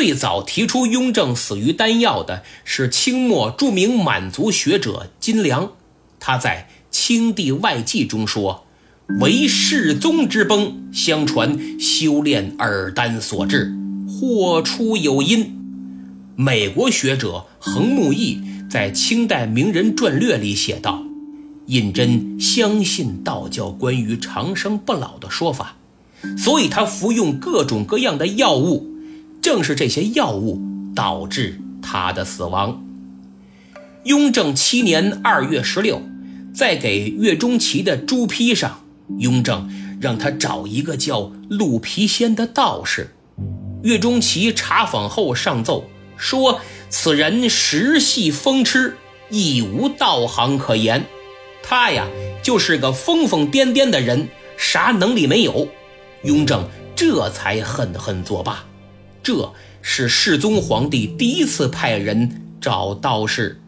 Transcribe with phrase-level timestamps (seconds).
[0.00, 5.72] 最早提出雍正死于丹药的是清末著名满族学者金良，
[6.18, 8.64] 他在《清帝外记》中说
[9.20, 13.76] ：“为世宗之崩，相传修炼尔丹所致，
[14.08, 15.54] 祸出有因。”
[16.34, 18.40] 美国学者横木义
[18.70, 21.02] 在《清代名人传略》里写道
[21.68, 25.76] ：“胤禛相信道教关于长生不老的说法，
[26.38, 28.86] 所以他服用各种各样的药物。”
[29.42, 30.60] 正是这些药物
[30.94, 32.84] 导致他的死亡。
[34.04, 36.02] 雍正七年二月十六，
[36.54, 38.80] 在给岳钟琪的朱批上，
[39.18, 43.14] 雍正让他找一个叫陆皮仙的道士。
[43.82, 45.84] 岳钟琪查访后上奏
[46.16, 48.96] 说，此人实系疯痴，
[49.30, 51.04] 亦无道行可言。
[51.62, 52.06] 他呀，
[52.42, 55.68] 就是个疯疯癫癫的人，啥能力没有。
[56.24, 58.64] 雍正这才恨恨作罢。
[59.22, 59.52] 这
[59.82, 63.60] 是世宗皇帝第一次派人找道士。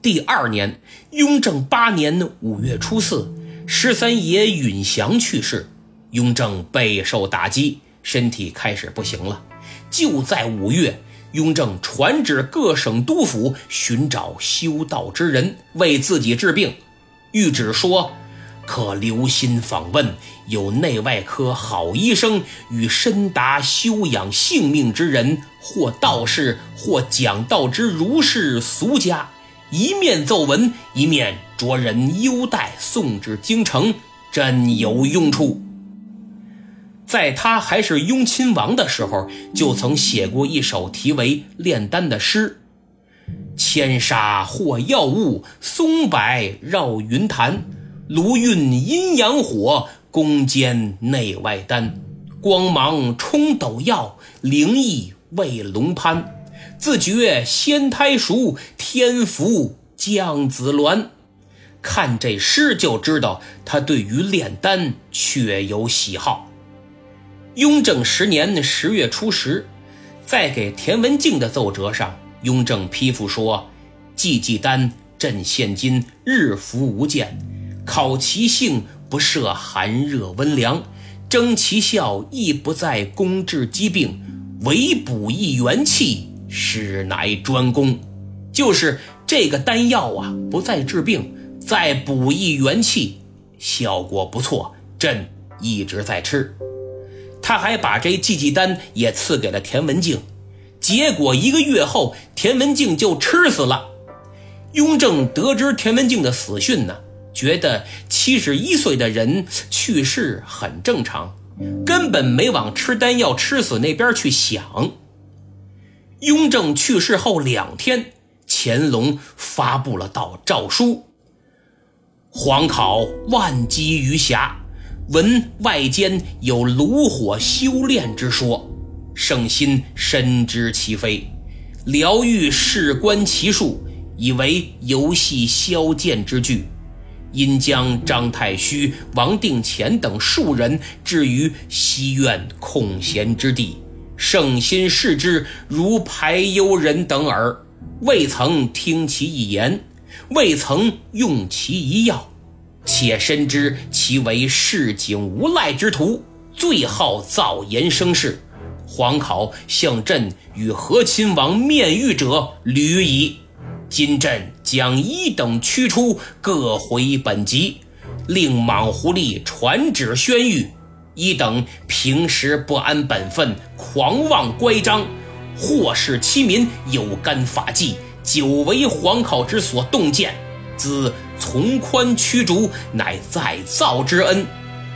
[0.00, 0.80] 第二年，
[1.12, 3.32] 雍正八年五月初四，
[3.66, 5.68] 十三爷允祥去世，
[6.10, 9.44] 雍正备受打击，身体开始不行了。
[9.88, 16.74] 就在五月，雍正传旨各省督府寻找修道之人为自己治病，
[17.32, 18.10] 谕旨说。
[18.66, 20.14] 可留心访问，
[20.46, 29.28] 有内外科好医生与深达修养性命之人，或道士，或讲道之儒士俗家，
[29.70, 33.94] 一面奏文，一面着人优待送至京城，
[34.30, 35.60] 真有用处。
[37.04, 42.62] 在他还是雍亲王的时候，就曾写过一首题为《炼丹》的诗
[43.54, 46.18] ：“千沙或药物，松柏
[46.62, 47.64] 绕云潭。”
[48.12, 51.98] 炉运阴阳火，攻坚内外丹，
[52.42, 56.44] 光芒冲斗耀，灵异为龙攀。
[56.76, 61.06] 自觉仙胎熟，天福将子鸾。
[61.80, 66.50] 看这诗就知道他对于炼丹确有喜好。
[67.54, 69.66] 雍正十年十月初十，
[70.26, 73.70] 在给田文镜的奏折上，雍正批复说
[74.14, 77.38] ：“济济丹朕现今日服无间。”
[77.84, 80.82] 考其性不涉寒热温凉，
[81.28, 84.20] 征其效亦不在攻治疾病，
[84.62, 87.98] 唯补益元气，实乃专攻。
[88.52, 93.20] 就是这个丹药啊，不再治病，再补益元气，
[93.58, 94.74] 效果不错。
[94.98, 95.28] 朕
[95.60, 96.54] 一直在吃。
[97.42, 100.20] 他还把这济济丹也赐给了田文镜，
[100.80, 103.88] 结果一个月后，田文镜就吃死了。
[104.74, 106.98] 雍正得知田文镜的死讯呢。
[107.34, 111.34] 觉得七十一岁的人去世很正常，
[111.84, 114.92] 根本没往吃丹药吃死那边去想。
[116.20, 118.12] 雍正去世后两天，
[118.46, 121.06] 乾隆发布了道诏书：
[122.30, 124.52] 皇考万机于暇，
[125.08, 128.70] 闻外间有炉火修炼之说，
[129.14, 131.26] 圣心深知其非，
[131.86, 133.82] 疗愈事关其术，
[134.16, 136.66] 以为游戏消剑之具。
[137.32, 143.78] 因将张太虚、王定乾等数人置于西苑空闲之地，
[144.16, 147.56] 圣心视之如排忧人等耳，
[148.02, 149.82] 未曾听其一言，
[150.30, 152.30] 未曾用其一药，
[152.84, 156.22] 且深知其为市井无赖之徒，
[156.54, 158.40] 最好造言生事。
[158.86, 163.38] 皇考向朕与和亲王面谕者屡矣。
[163.92, 167.76] 今朕将一等驱出，各回本籍，
[168.26, 170.68] 令莽狐狸传旨宣谕：
[171.14, 175.06] 一等平时不安本分，狂妄乖张，
[175.58, 180.34] 祸事欺民，有干法纪，久为皇考之所动见，
[180.78, 184.46] 兹从宽驱逐，乃再造之恩。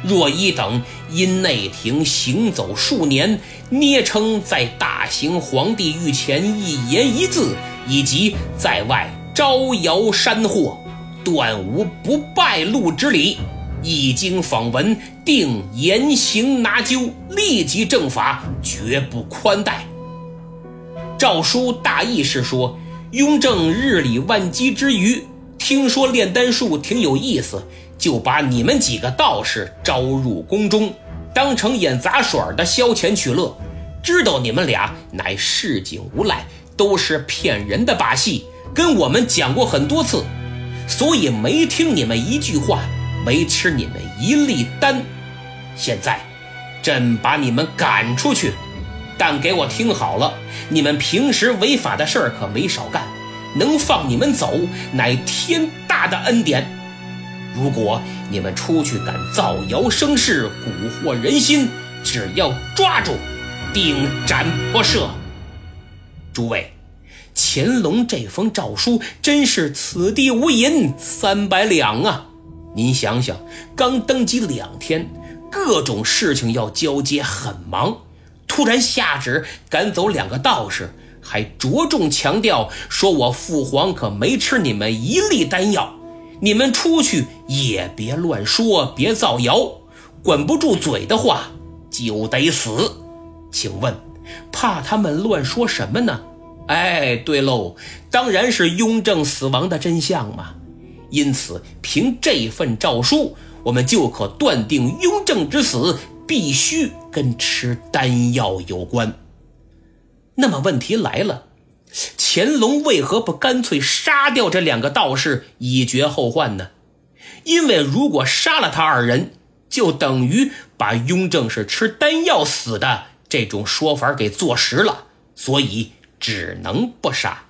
[0.05, 0.81] 若一等
[1.11, 7.55] 因内廷行走数年，捏称在大行皇帝御前一言一字。
[7.87, 10.79] 以及在外招摇山货，
[11.25, 13.39] 断无不败路之理。
[13.83, 19.85] 一经访闻，定严刑拿究，立即正法，绝不宽待。
[21.19, 22.79] 诏书大意是说，
[23.13, 25.23] 雍正日理万机之余，
[25.59, 27.63] 听说炼丹术挺有意思，
[27.97, 30.93] 就把你们几个道士招入宫中，
[31.35, 33.57] 当成演杂耍的消遣取乐。
[34.03, 36.45] 知道你们俩乃市井无赖。
[36.77, 40.25] 都是骗人的把戏，跟我们讲过很多次，
[40.87, 42.81] 所以没听你们一句话，
[43.25, 45.03] 没吃你们一粒丹。
[45.75, 46.21] 现在，
[46.83, 48.53] 朕把你们赶出去，
[49.19, 50.35] 但给我听好了，
[50.69, 53.03] 你们平时违法的事儿可没少干，
[53.57, 54.53] 能放你们走
[54.93, 56.67] 乃天大的恩典。
[57.55, 61.69] 如果你们出去敢造谣生事、蛊惑人心，
[62.05, 63.13] 只要抓住，
[63.73, 65.09] 定斩不赦。
[66.37, 66.75] 诸位，
[67.35, 72.27] 乾隆这封诏书真是此地无银三百两啊！
[72.75, 73.39] 您想想，
[73.75, 75.09] 刚登基两天，
[75.51, 78.03] 各种事情要交接，很忙。
[78.47, 80.93] 突然下旨赶走两个道士，
[81.23, 85.95] 还着重强调说：“我父皇可没吃你们一粒丹药，
[86.43, 89.71] 你们出去也别乱说，别造谣，
[90.23, 91.51] 管不住嘴的话
[91.91, 92.93] 就得死。”
[93.51, 93.97] 请问，
[94.51, 96.21] 怕他们乱说什么呢？
[96.69, 97.77] 哎，对喽，
[98.11, 100.55] 当然是雍正死亡的真相嘛。
[101.11, 109.13] 因此，凭这份诏书，我们就可断定雍正之死必须跟吃丹药有关。
[110.35, 111.45] 那么问题来了，
[112.19, 116.71] 乾隆为何不干脆杀掉这两个道士，以绝后患呢？
[117.45, 119.31] 因为如果杀了他二人，
[119.69, 123.05] 就等于把雍正是吃丹药死的
[123.37, 125.05] 这种说法给坐实了，
[125.35, 125.91] 所以。
[126.19, 127.43] 只能不杀。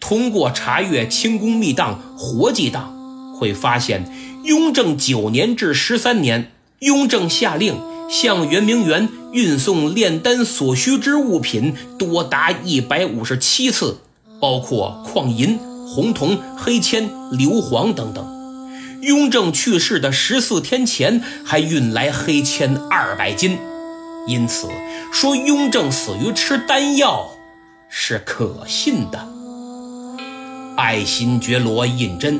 [0.00, 4.10] 通过查阅清宫密档、活记档，会发现，
[4.44, 6.50] 雍正九年至十三年，
[6.80, 7.76] 雍正下令
[8.10, 13.98] 向圆明园运送炼丹所需之物品多达一百五十七次，
[14.40, 18.26] 包括矿银、红铜、黑铅、硫磺等等。
[19.02, 23.58] 雍正去世的十四天前，还运来黑铅二百斤。
[24.28, 24.68] 因此，
[25.10, 27.30] 说雍正死于吃丹药
[27.88, 29.26] 是可信的。
[30.76, 32.38] 爱新觉罗胤禛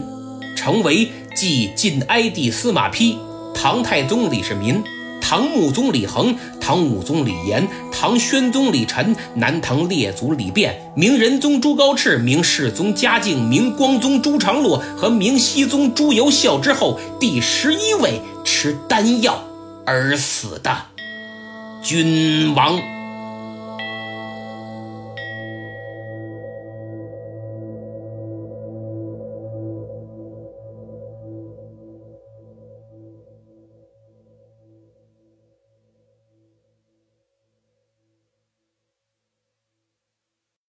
[0.55, 3.17] 成为继晋哀帝司马丕、
[3.55, 4.85] 唐太宗李世民、
[5.23, 19.43] 唐穆宗李恒、唐武宗李炎、唐宣宗李忱、南唐列祖李昪、明仁宗朱高炽、明世宗嘉靖、明光宗朱常洛和明熹宗朱由校之后第十一位吃丹药
[19.87, 20.77] 而死的。
[21.83, 22.98] 君王。